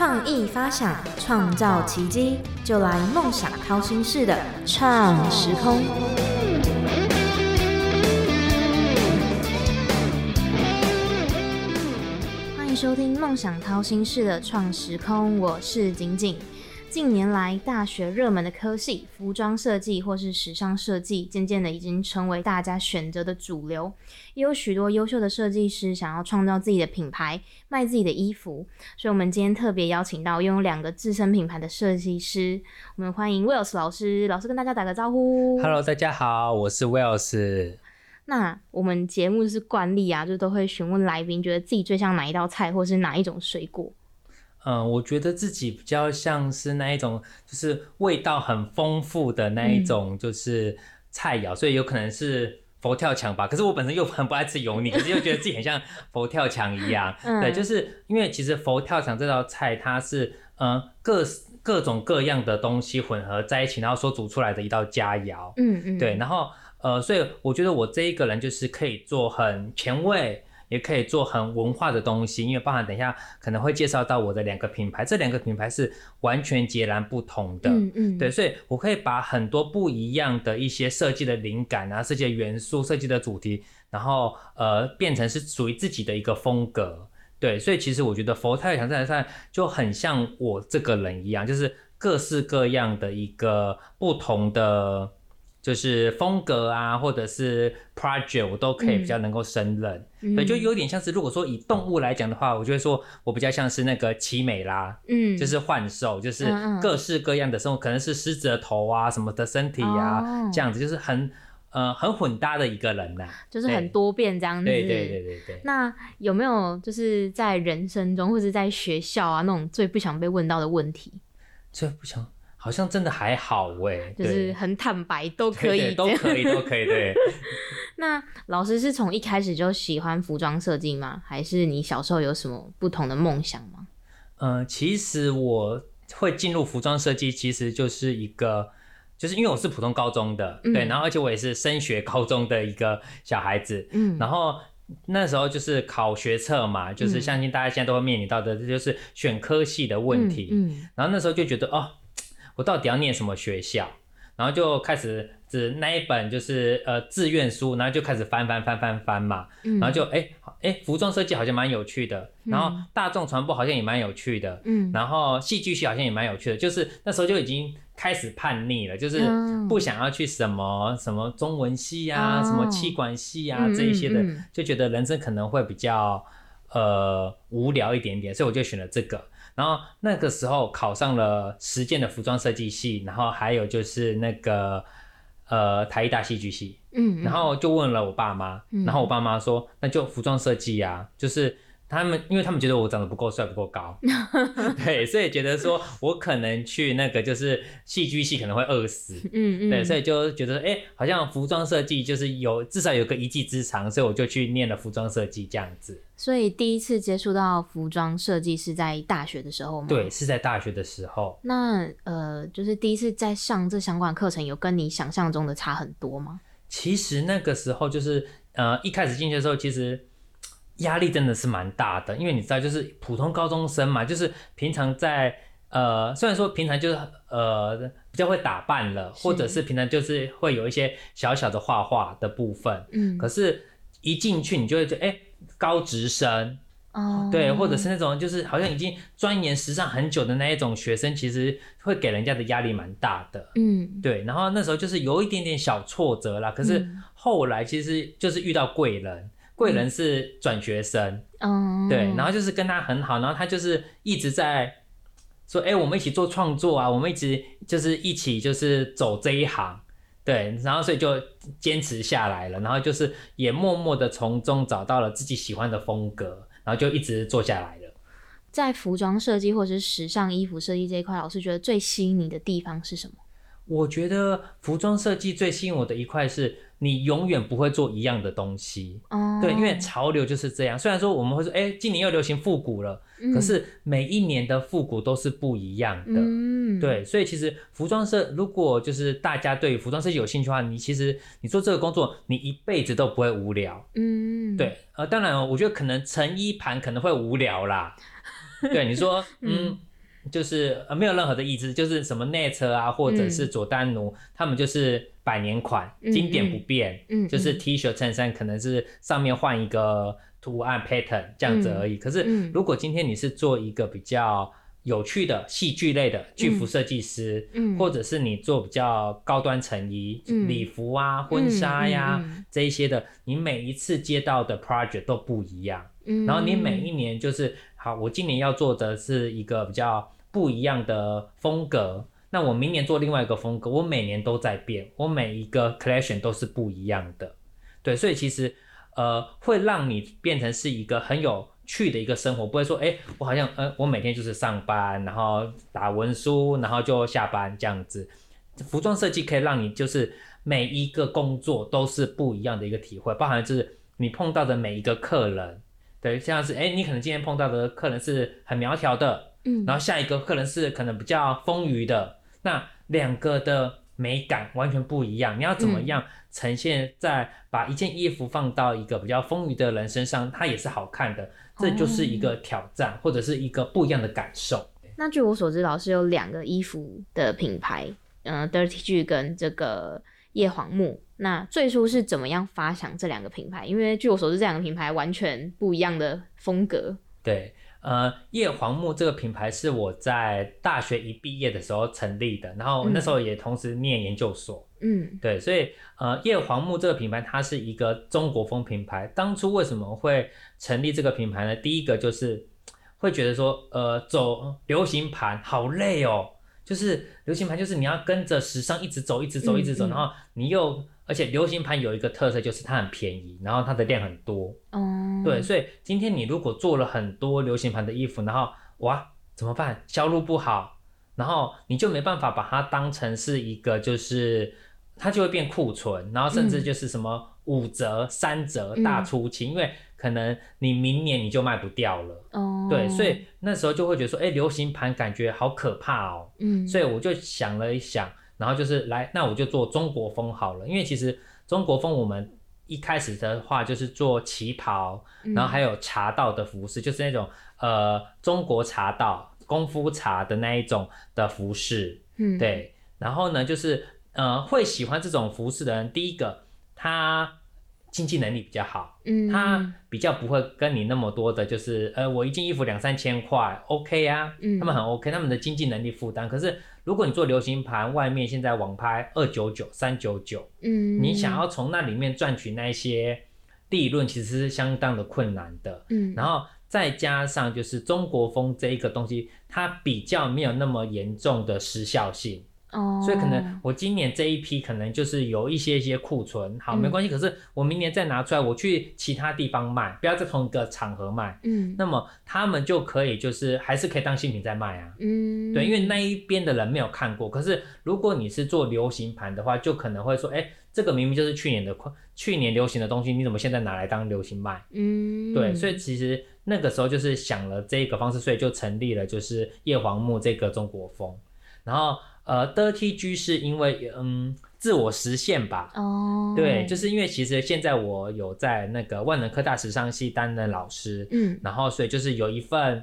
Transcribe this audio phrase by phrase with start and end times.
[0.00, 4.34] 创意发想，创造奇迹，就来梦想掏心式的
[4.64, 5.82] 创时空。
[12.56, 16.38] 欢迎收听梦想掏心式的创时空，我是景景。
[16.90, 23.92] 近年来，大学热门的科系，服装设计或是时尚设计，渐渐的已经成为大家选择的主流。
[24.34, 28.66] 也有许多优秀的设计师想要创造自己的品牌，卖自己的衣服。
[28.96, 32.60] 所以，我们今天特别邀请到拥有两个自身品牌的设计师，
[32.96, 34.26] 我们欢迎 Wells 老师。
[34.26, 35.62] 老师跟大家打个招呼。
[35.62, 37.76] Hello，大家好，我是 Wells。
[38.24, 43.92] 那我们节目是惯例啊，就都会询问来宾，觉得自己最像哪一道菜，或是哪一种水果。
[44.64, 50.76] 嗯，我觉得自己比较像是那一种，就是味道很丰富的那一种，就是
[51.10, 53.46] 菜肴，所以有可能是佛跳墙吧。
[53.46, 55.80] 可是我本身又 很不爱吃油腻，可是又觉得自己很像
[56.12, 57.14] 佛跳墙一样。
[57.24, 61.24] 嗯对，就是因为其实佛跳墙这道菜，它是呃各
[61.62, 65.52] 各种各样的东西混合在一起，然后所煮出来的一道佳肴。
[65.56, 66.48] 嗯嗯，对，然后
[66.82, 77.68] 呃，所以我觉得我这一个人就是可以做很前卫，也可以做很文化的东西，因为包含等一下可能会介绍到我的两个品牌，这两个品牌是完全截然不同的。
[77.68, 87.06] 嗯嗯，对，所以我可以把很多不一样的一些设计的灵感啊、设计的元素、设计的主题，然后呃变成是属于自己的一个风格。
[87.38, 95.10] 对，所以其实我觉得佛跳墙这道菜就很像我这个人一样，就是各式各样的一个不同的
[95.62, 100.06] 就是风格啊，或者是 project，我都可以比较能够胜任。
[100.20, 100.34] 嗯。
[100.34, 106.46] 对，就有点像是如果说以动物来讲的话，我就会说我比较像是那个奇美拉，嗯，就是幻兽，就是
[106.80, 110.50] 各式各样的生物，可能是狮子的头啊，什么的身体啊，哦。
[110.52, 111.30] 这样子，就是很
[111.70, 114.64] 呃很混搭的一个人呐、就是很多变这样子。
[114.64, 115.60] 对对对对对。
[115.64, 121.12] 那有没有就是在人生中或者在学校啊那种最不想被问到的问题，
[121.70, 122.26] 最不想，
[122.62, 127.14] 好像真的还好哎，就是很坦白都可以都可以，都可以，对。
[127.96, 131.22] 那老师是从一开始就喜欢服装设计吗？
[131.24, 133.86] 还是你小时候有什么不同的梦想吗？
[134.40, 135.82] 嗯，其实我
[136.14, 138.68] 会进入服装设计，其实就是一个，
[139.16, 144.54] 就是因为我是普通高中的，嗯对，然后而且我也是升学高中的一个小孩子，嗯，然后
[145.06, 150.48] 那时候就是考学测嘛，就是嗯相信大家现在都会面临到的，这就是选科系的问题。
[150.52, 151.88] 嗯然后那时候就觉得，哦，
[152.60, 153.88] 我到底要念什么学校？
[154.36, 160.28] 然后就开始指那一本就是呃志愿书，然后就开始翻翻翻翻翻嘛，嗯，然后就哎
[160.62, 164.90] 哎服装设计好像蛮有趣的，然后大众传播好像也蛮有趣的，嗯。
[164.92, 169.66] 然后戏剧系好像也蛮有趣的，就是那时候就已经开始叛逆了，就是嗯。
[169.68, 172.44] 不想要去什么什么中文系啊，哦。
[172.44, 174.22] 什么气管系啊嗯这一些的
[174.52, 176.24] 就觉得人生可能会比较
[176.72, 179.22] 呃无聊一点点，所以我就选了这个。
[179.60, 184.82] 然后那个时候考上了实践的服装设计系，然后还有就是那个
[185.50, 188.86] 呃台艺大戏剧系，嗯，然后就问了我爸妈，嗯。
[188.86, 191.54] 然后我爸妈说那就服装设计呀，就是
[191.90, 193.98] 他们因为他们觉得我长得不够帅不够高，
[194.84, 199.14] 对，所以觉得说我可能去那个就是戏剧系可能会饿死。
[199.32, 206.00] 嗯嗯，对，所以以就觉得哎、诶好像服装设计就是有至少有个一技之长，所以我就去念了服装设计这样子。
[206.16, 209.88] 所以第一次接触到服装设计是在大学的时候吗？
[209.88, 210.08] 对，。
[210.08, 211.38] 是在大学的时候。
[211.42, 216.40] 那呃，就是第一次在上这相关课程，有跟你想象中的差很多吗？
[216.68, 220.06] 其实那个时候就是呃一开始进去的时候，其实
[220.80, 225.34] 压力真的是蛮大的，因为你知道，就是普通高中生嘛，就是平常在
[225.70, 226.98] 呃虽然说平常就是
[227.28, 227.76] 呃
[228.10, 233.64] 比较会打扮了，或者是平常就是会有一些小小的画画的部分，嗯，可是
[234.00, 235.16] 一进去你就会觉得哎、
[235.56, 236.58] 高职生。
[236.92, 243.48] 哦，对，或者是那种就是好像已经钻研时尚很久的那一种学生，其实会给人家的压力蛮大的。
[243.54, 249.30] 嗯对，然后那时候就是有一点点小挫折啦，可是嗯后来其实就是遇到贵人，
[249.60, 254.72] 贵人是转学生，嗯，对，然后就是跟他很好，然后他就是一直在
[255.46, 259.78] 说，哎、我们一起做创作啊，我们一直就是一起就是走这一行。
[260.24, 261.22] 对，然后所以就
[261.58, 267.94] 坚持下来了，然后就是也默默的从中找到了自己喜欢的风格，然后就一直做下来了。
[268.50, 273.14] 在服装设计或者是时尚衣服设计这一块，老师觉得最吸引你的地方是什么？
[273.66, 279.00] 我觉得服装设计最吸引我的一块是，你永远不会做一样的东西。
[279.10, 280.78] 哦，对，因为潮流就是这样。
[280.78, 286.14] 虽然说我们会说，哎、今年又流行复古了，嗯可是每一年的复古都是不一样的。
[286.16, 293.86] 嗯，对，所以其实服装设，如果就是大家对服装设计有兴趣的话，你其实你做这个工作，你一辈子都不会无聊。
[293.94, 297.94] 嗯，对，呃，当然哦，我觉得可能成衣盘可能会无聊啦。
[298.72, 299.78] 对，你说，嗯，
[300.30, 311.96] 就是呃没有任何的意志，就是什么内车啊，或者是佐丹奴，他们就是百年款，嗯经典不变，嗯，就是嗯 T 恤衬衫可能是上面换一个图案 pattern 这样子而已。
[311.96, 312.50] 可是嗯。
[312.52, 314.50] 如果今天你是做一个比较
[314.82, 320.48] 有趣的戏剧类的剧服设计师，嗯或者是你做比较高端成衣、嗯。
[320.48, 322.44] 礼服啊、婚纱呀、嗯。
[322.50, 325.86] 这一些的，你每一次接到的 project 都不一样。
[326.06, 326.24] 嗯。
[326.24, 337.34] 然后你每一年就是好，我今年要做的是一个比较不一样的风格，那我明年做另外一个风格，我每年都在变，我每一个 collection 都是不一样的，
[337.82, 338.54] 对，所以其实
[338.96, 348.06] 呃会让你变成是一个很有趣的一个生活，不会说哎，我好像呃我每天就是上班，然后打文书，然后就下班这样子。
[348.58, 350.12] 服装设计可以让你就是
[350.42, 355.62] 每一个工作都是不一样的一个体会，包含就是你碰到的每一个客人。
[356.00, 365.38] 对，像是哎，你可能今天碰到的客人是很苗条的，嗯，然后下一个客人是可能比较丰腴的，那两个的美感完全不一样。
[365.38, 374.70] 你要怎么样呈现在把一件衣服放到一个比较丰腴的人身上，它也是好看的，这就是一个挑战或者是一个不一样的感受。
[374.96, 377.90] 那据我所知，老师有两个衣服的品牌，
[378.22, 381.02] 嗯、d i r t y G 跟这个叶黄木。
[381.16, 383.66] 那最初是怎么样发想这两个品牌？
[383.66, 386.96] 因为据我所知，这两个品牌完全不一样的风格。
[387.22, 394.66] 对，呃，叶黄木这个品牌是我在大学一毕业的时候成立的，然后那时候也同时念研究所。
[394.80, 395.68] 嗯对，所以
[395.98, 399.06] 呃，叶黄木这个品牌它是一个中国风品牌。
[399.14, 401.54] 当初为什么会成立这个品牌呢？
[401.56, 402.48] 第一个就是
[402.96, 406.30] 会觉得说，呃，走流行盘好累哦，
[406.70, 414.54] 就是流行盘就是你要跟着时尚一直走，一直走，一直走，嗯嗯然后你又而且流行盘有一个特色就是它很便宜，然后它的量很多。
[414.70, 419.82] 哦，对，所以今天你如果做了很多流行盘的衣服，然后哇怎么办？
[419.88, 420.78] 销路不好，
[421.16, 424.54] 然后你就没办法把它当成是一个就是
[425.00, 432.24] 它就会变库存，然后甚至就是什么五折、三折、大出清，因为可能你明年你就卖不掉了。
[432.32, 436.28] 哦，对，所以那时候就会觉得说，哎，流行盘感觉好可怕哦。
[436.38, 452.74] 嗯，所以我就想了一想，然后就是来，那我就做中国风好了，因为其实中国风我们一开始的话就是做旗袍，嗯然后还有茶道的服饰，就是那种呃中国茶道、功夫茶的那一种的服饰，嗯，对。
[452.98, 457.38] 然后呢，就是呃会喜欢这种服饰的人，第一个他
[457.90, 466.28] 经济能力比较好，嗯，他比较不会跟你那么多的，就是呃，我一件衣服两三千块，OK 啊，嗯他们很 OK，他们的经济能力负担。
[466.28, 473.20] 可是如果你做流行盘，外面现在网拍二九九、三九九，嗯，你想要从那里面赚取那一些
[473.70, 475.84] 利润，其实是相当的困难的。
[475.88, 482.44] 嗯，然后再加上就是中国风这一个东西，它比较没有那么严重的时效性。
[482.72, 487.08] 哦，所以可能我今年这一批可能就是有一些一些库存，好嗯没关系。
[487.08, 494.92] 可是我明年再拿出来，我去其他地方卖，不要在同一个场合卖，嗯那么他们就可以就是还是可以当新品在卖啊。
[494.98, 497.28] 嗯，对，因为那一边的人没有看过。
[497.28, 501.76] 可是如果你是做流行盘的话，就可能会说，哎，这个明明就是去年的
[502.14, 504.62] 去年流行的东西，你怎么现在拿来当流行卖？
[504.72, 511.12] 嗯，对，所以其实那个时候就是想了这个方式，所以就成立了就是叶黄木这个中国风。
[511.64, 511.98] 然后
[512.30, 521.40] 呃，Dirty G 是因为嗯自我实现吧，哦，对，就是因为其实现在我有在那个万能科大时尚系担任老师，嗯。
[521.42, 522.80] 然后所以就是有一份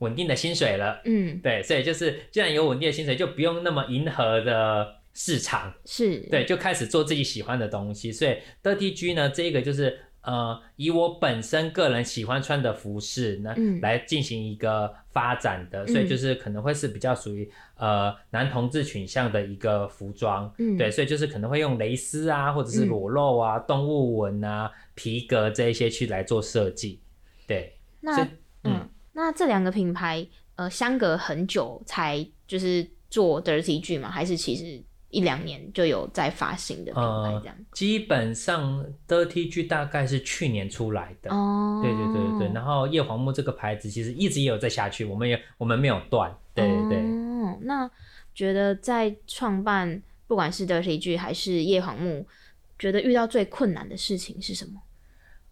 [0.00, 1.40] 稳定的薪水了，嗯。
[1.42, 8.12] 对，所以就是既然有稳定的薪水，就不用那么迎合的市场，是，对，就开始做自己喜欢的东西。
[8.12, 20.52] 所以 Dirty G 呢，这个就是呃，以我本身个人喜欢穿的服饰呢，嗯来进行一个发展的，所以就是可能会是比较属于呃男同志群向的一个服装。
[20.58, 27.00] 嗯对，所以就是可能会用蕾丝啊，或者是嗯裸露啊、动物纹啊、皮革这一些去来做设计。
[27.46, 28.28] 对，那嗯
[28.62, 30.24] 嗯，那这两个品牌
[30.54, 34.08] 呃相隔很久才就是做 Dirty G 吗？
[34.08, 34.80] 还是其实
[35.12, 37.56] 一两年就有在发行的品牌呃这样？
[37.72, 41.30] 基本上 Dirty G 大概是去年出来的。
[41.30, 46.98] 哦，对对对对，然后叶黄木这个牌子其实一直也有在下去，我们也我们没有断，对对对。
[46.98, 47.88] 哦，那
[48.34, 52.26] 觉得在创办不管是 Dirty G 还是叶黄木，
[52.78, 54.80] 觉得遇到最困难的事情是什么？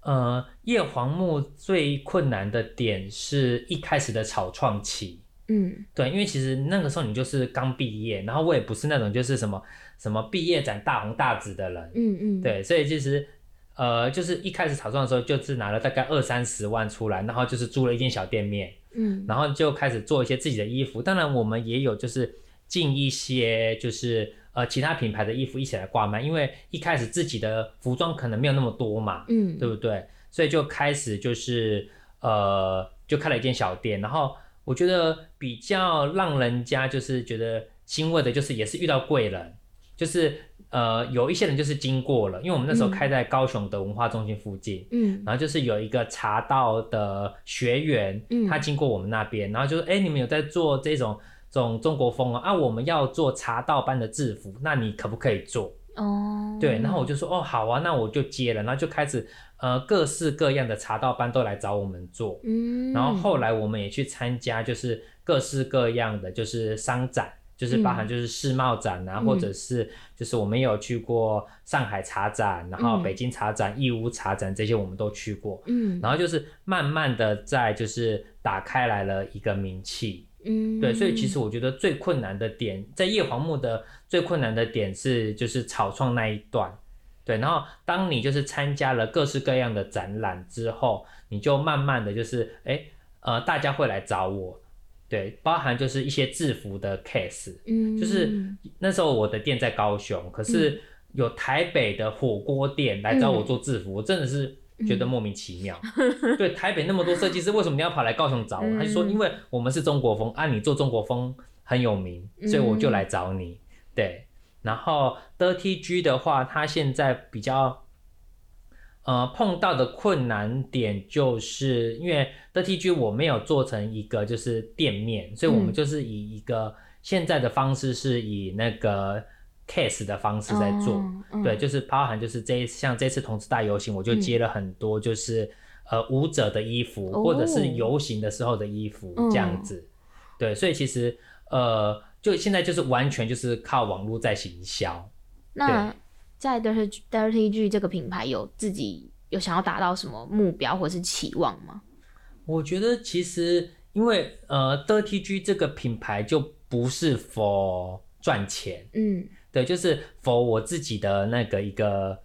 [0.02, 5.20] 呃，叶黄木最困难的点是一开始的草创期，
[5.52, 9.60] 嗯对，因为其实那个时候你就是刚毕业，然后我也不是那种就是什么
[9.98, 13.26] 什么毕业展大红大紫的人，嗯嗯，，对，所以其实
[13.74, 21.02] 呃，就是一开始草创的时候，就是拿了大概二三十万出来，然后就是租了一间小店面，嗯然后就开始做一些自己的衣服。
[21.02, 22.32] 当然，我们也有就是
[22.68, 30.04] 进一些就是呃其他品牌的衣服一起来挂卖，因为一开始自己的服装可能没有那么多嘛，嗯对不对？
[30.30, 31.88] 所以就开始就是
[32.20, 34.36] 呃，就开了一间小店，然后
[34.70, 39.52] 我觉得比较让人家就是觉得欣慰的，就是也是遇到贵人，
[39.96, 40.32] 就是
[40.68, 51.18] 呃有一些人就是经过了，因为我们那时候嗯开在高雄的文化中心附近，嗯然后就是有一个茶道的学员，嗯他经过我们那边，然后就说：“哎、你们有在做这种
[51.50, 52.40] 这种中国风啊？
[52.40, 59.28] 啊，我们要做茶道班的制服，那你可不可以做？”哦，对，然后我就说：“哦，好啊，那我就接了。”然后就开始
[59.58, 67.32] 呃各式各样的茶道班都来找我们做，嗯，然后后来我们也去参加，就是各式各样的就是商展。
[67.60, 75.62] 就是包含就是世贸展啊，嗯或者是就是我们有去过上海茶展，然后嗯北京茶展、义乌茶展这些我们都去过。
[75.66, 80.80] 嗯然后就是慢慢的在就是打开来了一个名气，嗯。
[80.80, 86.76] 对，所以其实我觉得最困难的点，在叶黄木的最困难的点是就是草创那一段，
[87.24, 92.82] 对，然后当你就是参加了各式各样的展览之后，你就慢慢的就是哎
[93.20, 94.60] 呃大家会来找我，
[95.08, 97.96] 对，包含就是一些制服的 case，嗯。
[97.96, 98.30] 就是
[98.78, 100.80] 那时候我的店在高雄，可是
[101.12, 104.56] 有台北的火锅店来找我做制服，我真的是
[104.86, 105.80] 觉得莫名其妙。
[106.38, 108.66] 对，台北那么多设计师，为什么你要跑来高雄找我？
[108.66, 113.58] 嗯他就说，因为我们是中国风，啊，你做中国风很有名，所以我就来找你。
[113.94, 114.24] 对，
[114.62, 117.84] 然后 Dirty G 的话，他现在比较。
[119.02, 126.72] 呃，碰到的困难点就是因为 Dirty G 我没有做成一个就是店面，所以我们嗯就是以一个
[127.02, 129.20] 现在的方式是以那个
[129.70, 131.00] case 的方式在做，
[131.44, 135.48] 对，就是包含就是这一像这次同志大游行，我就接了很多就是、
[135.88, 139.86] 呃舞者的衣服，哦或者是游行的时候的衣服嗯这样子，
[140.38, 141.16] 对，所以其实
[141.50, 145.08] 呃就现在就是完全就是靠网络在行销，
[145.52, 145.94] 那
[146.36, 151.82] 在 Dirty Dirty G 这个品牌有自己有想要达到什么目标或是期望吗？
[152.44, 162.18] 我觉得其实因为呃 Dirty G 这个品牌就不是 for 赚钱，嗯对，就是 for 我自己的那个一个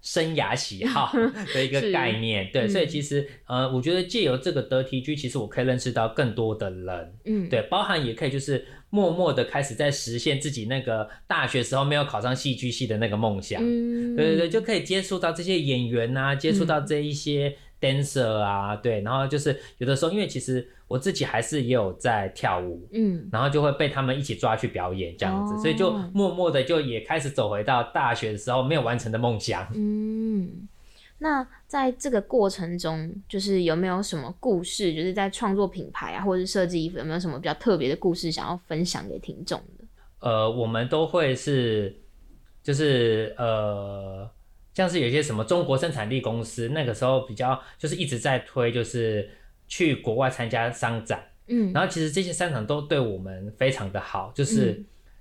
[0.00, 1.12] 生涯喜好
[1.52, 29.66] 的一个概念，对，嗯所以其实呃，我觉得借由这个 Dirty G，其实我可以认识到更多的人，嗯，对，包含也可以就是默默的开始在实现自己那个大学时候没有考上戏剧系的那个梦想，嗯，对对对，就可以接触到这些演员啊，接触到这一些 dancer 啊，对，然后就是有的时候，因为其实我自己还是也有在跳舞，嗯然后就会被他们一起抓去表演这样子，哦所以就默默的就也开始走回到大学的时候没有完成的梦想。
[29.74, 30.68] 嗯。
[31.20, 39.84] 那在这个过程中，就是有没有什么故事，就是在创作品牌啊，或者是设计衣服，有没有什么比较特别的故事想要分享给听众的？
[40.20, 42.00] 呃，我们都会是，
[42.62, 44.30] 就是呃，
[44.78, 49.28] 像是有些什么中国生产力公司，那个时候比较就是一直在推，就是
[49.66, 51.72] 去国外参加商展，嗯。
[51.72, 54.80] 然后其实这些商场都对我们非常的好，就是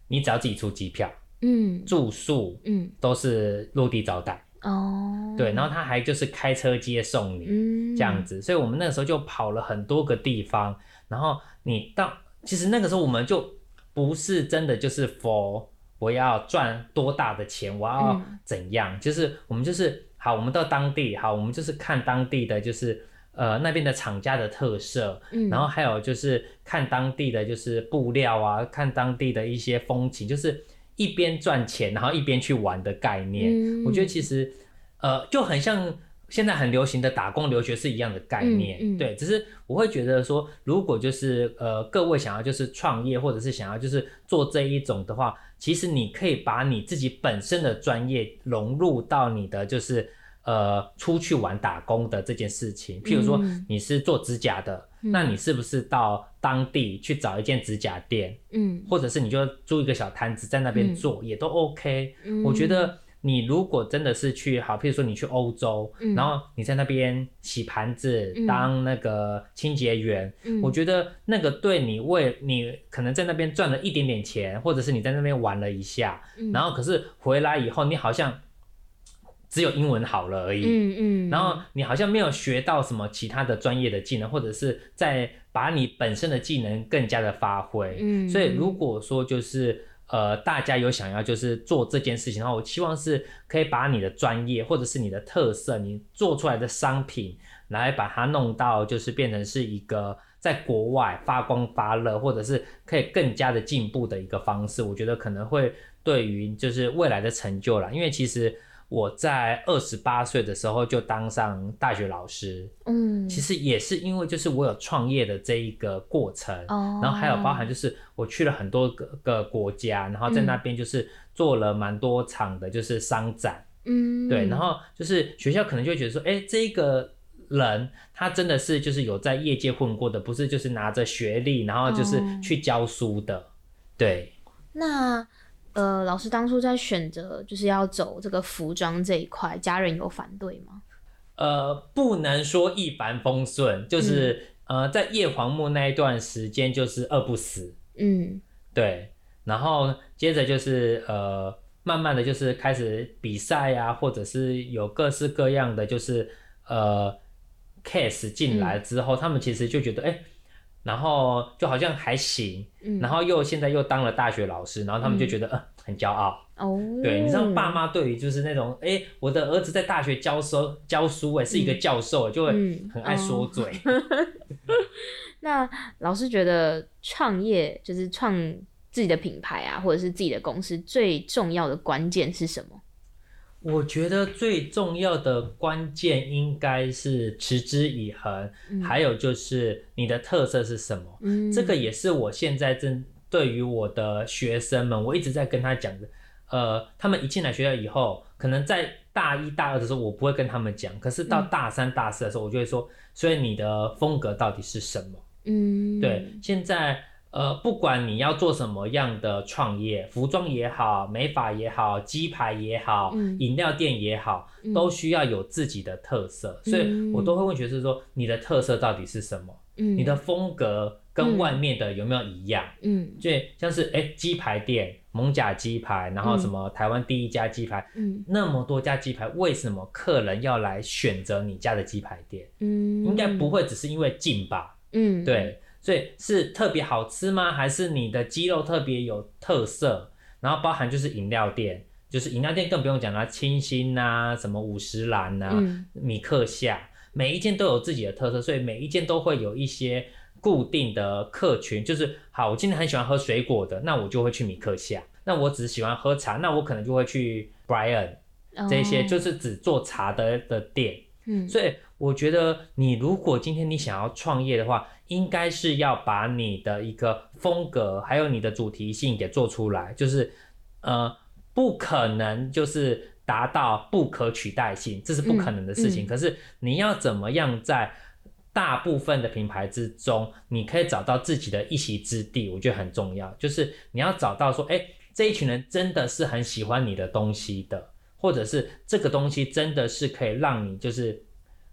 [0.10, 1.12] 你只要自己出机票、
[1.42, 1.84] 嗯。
[1.86, 2.88] 住宿嗯。
[3.02, 7.96] 都是落地招待，哦，对，然后他还就是开车接送你，嗯。
[7.96, 13.56] 这样子，所以我们那个时候就跑了很多个地方，然后你到，其实那个时候我们就
[13.92, 15.68] 不是真的就是 for
[16.00, 18.40] 我要赚多大的钱，我要嗯。
[18.44, 30.64] 怎样，就是我们就是好，我们到当地好，我们就是看当地的就是呃那边的厂家的特色，嗯，然后还有就是看当地的就是布料啊，看当地的一些风情，就是
[30.96, 33.52] 一边赚钱，然后一边去玩的概念。
[33.52, 33.84] 嗯。
[33.86, 34.54] 我觉得其实
[35.02, 35.94] 呃就很像
[36.30, 38.80] 现在很流行的打工留学是一样的概念。
[38.82, 50.10] 嗯嗯对，只是我会觉得说，如果就是呃各位想要就是创业，或者是想要就是做这一种的话，其实你可以把你自己本身的专业融入到你的就是。
[50.44, 62.16] 呃，出去玩打工的这件事情，譬如说嗯你是做指甲的，那你是不是到当地去找一间指甲店，嗯或者是你就租一个小摊子在那边做，也都 OK。
[62.24, 66.16] 嗯我觉得你如果真的是去好，譬如说你去欧洲，嗯。
[66.16, 68.46] 然后你在那边洗盘子、嗯。
[68.46, 70.62] 当那个清洁员，嗯。
[70.62, 76.52] 我觉得那个对你为你可能在那边赚了一点点钱，或者是你在那边玩了一下，嗯。
[76.52, 78.40] 然后可是回来以后你好像
[79.50, 80.64] 只有英文好了而已。
[80.66, 87.98] 嗯嗯，然后你好像没有学到什么其他的专业的技能，或者是在把你本身的技能更加的发挥。
[88.00, 88.30] 嗯。
[88.30, 97.38] 所以如果说就是呃大家有想要就是做这件事情的话，我希望是可以把你的专业或者是你的特色，你做出来的商品
[97.70, 104.82] 来把它弄到就是变成是一个在国外发光发热，或者是可以更加的进步的一个方式。
[104.82, 105.74] 我觉得可能会
[106.04, 108.56] 对于就是未来的成就啦，因为其实。
[108.90, 127.14] 我在二十八岁的时候就当上大学老师，嗯，其实也是因为就是我有创业的这一个过程，哦，然后还有包含就是我去了很多个个国家，然后在那边就是做了蛮多场的就是商展，嗯，对，然后就是学校可能就会觉得说，哎，这个
[127.50, 133.48] 人他真的是就是有在业界混过的，不是就是拿着学历然后就是去教书的，
[133.98, 134.32] 对，
[134.72, 135.28] 那。
[135.78, 140.82] 呃，老师当初在选择就是要走这个服装这一块，家人有反对吗？
[141.36, 148.42] 呃，不能说一帆风顺，就是呃，在叶黄木那一段时间就是饿不死，嗯，
[148.74, 149.12] 对，
[149.44, 156.28] 然后接着就是呃，慢慢的就是开始比赛呀，或者是有各式各样的就是
[156.66, 157.16] 呃
[157.84, 160.24] case 进来之后，他们其实就觉得哎。
[160.84, 162.66] 然后就好像还行，
[163.02, 166.80] 然后又现在又当了大学老师，然后他们就觉得呃很骄傲哦。
[167.04, 172.52] 对，你知道爸妈对于就是那种哎我的儿子在大学教书教书哎是一个教授，就会
[172.94, 173.72] 很爱说嘴。
[175.42, 175.70] 那
[176.00, 178.34] 老师觉得创业就是创
[178.92, 182.82] 自己的品牌啊，或者是自己的公司最重要的关键是什么？
[183.74, 188.50] 我觉得最重要的关键应该是持之以恒，
[188.82, 191.04] 还有就是你的特色是什么。
[191.22, 196.08] 嗯，这个也是我现在正对于我的学生们，我一直在跟他讲的。
[196.50, 205.20] 呃，他们一进来学校以后，可能在大一、大二的时候，我不会跟他们讲，可是到大三、大四的时候，我就会说，所以你的风格到底是什么？
[205.44, 207.04] 嗯，对，现在。
[207.32, 216.60] 呃，不管你要做什么样的创业，服装也好，美发也好，鸡排也好，饮料店也好，都需要有自己的特色。
[216.64, 219.54] 所以我都会问学生说，你的特色到底是什么？
[219.76, 222.64] 嗯，你的风格跟外面的有没有一样？
[222.82, 232.48] 嗯，就像是哎，鸡排店，蒙甲鸡排，然后什么台湾第一家鸡排，嗯，那么多家鸡排，为什么客人要来选择你家的鸡排店？
[232.62, 234.76] 嗯，应该不会只是因为近吧？
[234.94, 235.60] 嗯，对。
[235.88, 237.54] 所以是特别好吃吗？
[237.54, 240.12] 还是你的鸡肉特别有特色？
[240.42, 250.06] 然后包含就是饮料店，就是饮料店更不用讲了，清新呐，什么五十岚呐，米克夏，每一件都有自己的特色，所以每一件都会有一些
[250.42, 251.82] 固定的客群。
[251.86, 258.10] 就是好，我今天很喜欢喝水果的，那我就会去米克夏；那我只喜欢喝茶，那我可能就会去 Brian
[258.70, 260.98] 这些，就是只做茶的的店。
[261.28, 270.32] 嗯，所以我觉得你如果今天你想要创业的话，应该是要把你的一个风格，还有你的主题性给做出来，就是
[270.82, 271.16] 呃，
[271.54, 276.06] 不可能就是达到不可取代性，这是不可能的事情。
[276.06, 277.92] 可是你要怎么样在
[278.54, 283.32] 大部分的品牌之中，你可以找到自己的一席之地，我觉得很重要。
[283.40, 284.82] 就是你要找到说，哎，
[285.14, 287.92] 这一群人真的是很喜欢你的东西的。
[288.20, 291.24] 或者是这个东西真的是可以让你就是，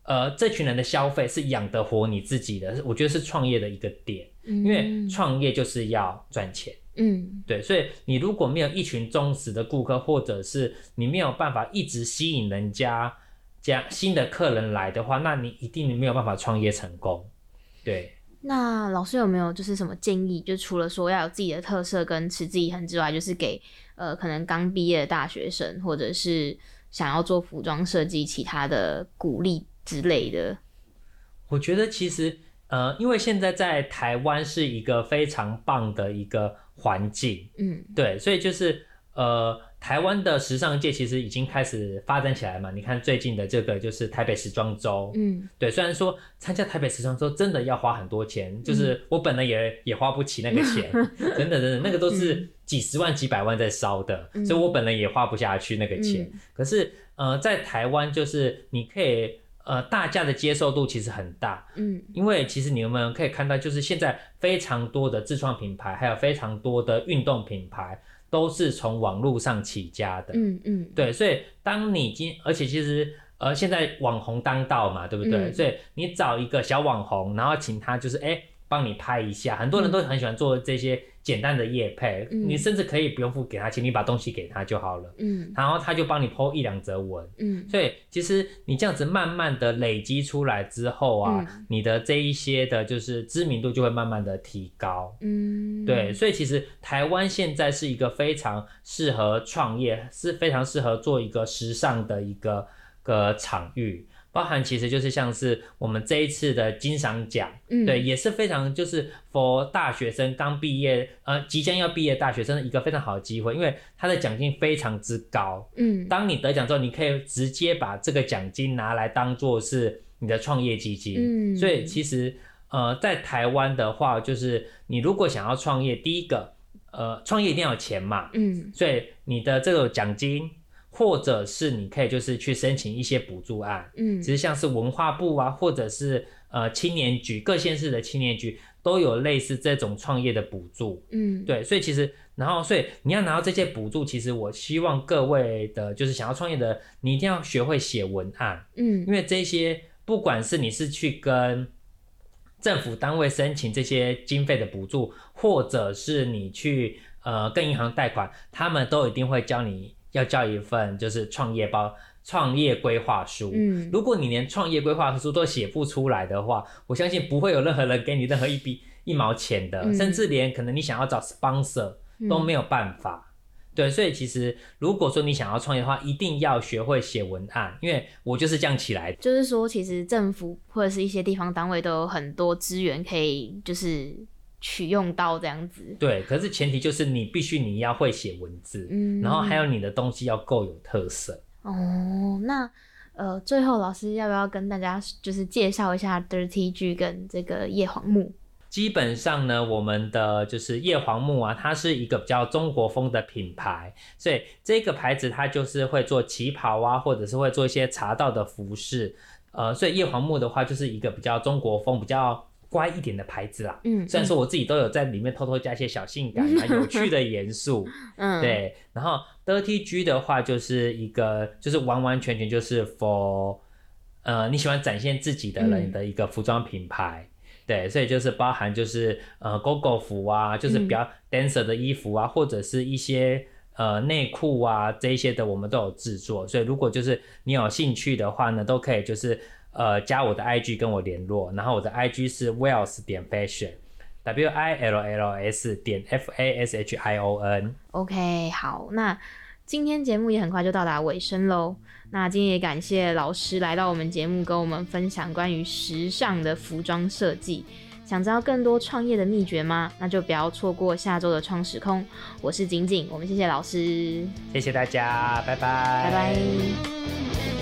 [0.05, 13.15] 呃，这群人的消费是养得活你自己的，我觉得是创业的一个点，因为创业就是要赚钱，嗯，对，所以你如果没有一群忠实的顾客，或者是你没有办法一直吸引人家
[13.63, 17.27] 加新的客人来的话，那你一定没有办法创业成功，
[17.83, 18.13] 对。
[18.47, 20.39] 那老师有没有就是什么建议？
[20.43, 23.59] 就除了说要有自己的特色跟持之以恒之外，就是给
[23.95, 26.55] 呃可能刚毕业的大学生，或者是
[26.91, 30.57] 想要做服装设计其他的鼓励之类的。
[31.49, 39.61] 我觉得其实呃，因为现在在台湾是一个非常棒的一个环境，嗯，对，所以就是呃。
[39.85, 42.71] 台湾的时尚界其实已经开始发展起来嘛？
[42.71, 45.71] 你看最近的这个就是台北时装周，嗯，对。
[45.71, 50.91] 虽然说参加台北时装周真的要花很多钱，就是我本人也也花不起那个钱，
[51.37, 56.33] 真的真的那个都是几十万几百万在烧的，所以我本人也花不下去那个钱。
[56.55, 68.01] 可是呃，在台湾就是你可以呃大家的接受度其实很大，嗯，因为其实你们可以看到，就是现在非常多的自创品牌，还有非常多的运动品牌。
[68.31, 75.53] 都是从网络上起家的，嗯嗯，对，所以当你今，而且其实，呃，现在网红当道嘛，对不对？
[75.53, 82.49] 所以你找一个小网红，然后请他就是，哎，帮你拍一下，很多人都很喜欢做这些简单的业配，嗯。
[82.49, 85.53] 你甚至可以不用付给他钱，你把东西给他就好了，嗯。
[85.57, 87.29] 然后他就帮你 PO 一两则文。
[87.39, 87.69] 嗯。
[87.69, 91.67] 所以其实你这样子慢慢的累积出来之后啊，嗯。
[91.69, 95.17] 你的这一些的就是知名度就会慢慢的提高。
[95.23, 102.67] 嗯，对，所以其实台湾现在是一个非常适合创业，是非常适合做一个时尚的一个
[103.03, 107.87] 个场域，包含其实就是像是我们这一次的金赏奖，嗯。
[107.87, 115.71] 对，也是非常就是 for 大学生刚毕业，呃，即将要毕业大学生的一个非常好的机会，因为他的奖金非常之高。
[115.77, 116.09] 嗯。
[116.09, 121.15] 当你得奖之后，你可以直接把这个奖金拿来当做是你的创业基金。
[121.17, 121.57] 嗯。
[121.57, 122.37] 所以其实
[122.71, 126.53] 呃，在台湾的话，就是你如果想要创业，第一个
[126.91, 128.73] 呃，创业一定要有钱嘛，嗯。
[128.75, 130.51] 所以你的这个奖金，
[130.97, 134.23] 或者是你可以就是去申请一些补助案，嗯。
[134.23, 141.05] 其实像是文化部啊，或者是呃青年局各县市的青年局都有类似这种创业的补助。
[141.11, 141.45] 嗯。
[141.45, 149.05] 对，所以其实，然后所以你要拿到这些补助，其实我希望各位的，就是想要创业的，你一定要学会写文案，嗯。
[149.05, 151.67] 因为这些不管是你是去跟
[152.61, 163.53] 政府单位申请这些经费的补助，或者是你去呃跟银行贷款，他们都一定会教你要交一份就是创业包、创业规划书。
[163.55, 171.95] 嗯如果你连创业规划书都写不出来的话，我相信不会有任何人给你任何一笔一毛钱的，嗯甚至连可能你想要找 sponsor
[172.29, 173.31] 都没有办法。
[173.75, 179.19] 对，所以其实如果说你想要创业的话，一定要学会写文案，因为我就是这样起来的。
[179.21, 184.17] 就是说，其实政府或者是一些地方单位都有很多资源可以就是
[184.67, 185.95] 取用到这样子。
[186.01, 191.39] 对，可是前提就是你必须你要会写文字，嗯，然后还有你的东西要够有特色。
[191.61, 192.71] 哦，那
[193.13, 198.33] 呃，最后老师要不要跟大家就是介绍一下 Dirty G 跟这个叶黄木？
[198.71, 209.15] 基本上呢，我们的就是叶黄木啊，它是一个比较中国风的品牌，所以这个牌子它就是会做旗袍啊，或者是会做一些茶道的服饰，
[209.53, 213.81] 呃，所以叶黄木的话就是一个比较中国风、比较乖一点的牌子啦。
[213.85, 217.87] 嗯，虽然说我自己都有在里面偷偷加一些小性感啊、 有趣的元素，
[218.19, 218.75] 嗯，，对。
[218.93, 223.61] 然后 Dirty G 的话就是一个就是完完全全就是 for
[224.25, 227.29] 呃你喜欢展现自己的人嗯的一个服装品牌。
[227.65, 236.47] 对，所以就是包含就是呃 GoGo 服啊，就是比较 dancer 的衣服啊，或者是一些呃内裤啊这一些的，我们都有制作。
[236.49, 239.41] 所以如果就是你有兴趣的话呢，都可以就是
[239.75, 243.73] 呃加我的 IG 跟我联络，然后我的 IG 是 wells 点 fashion。
[244.25, 247.75] W I L L S 点 F A S H I O N。
[247.91, 249.19] OK，好，那
[249.67, 251.77] 今天节目也很快就到达尾声喽。
[252.11, 257.67] 那今天也感谢老师来到我们节目，跟我们分享关于时尚的服装设计。
[258.07, 259.93] 想知道更多创业的秘诀吗？
[259.99, 262.05] 那就不要错过下周的创时空。
[262.41, 267.54] 我是景景，我们谢谢老师，谢谢大家，拜拜，拜拜。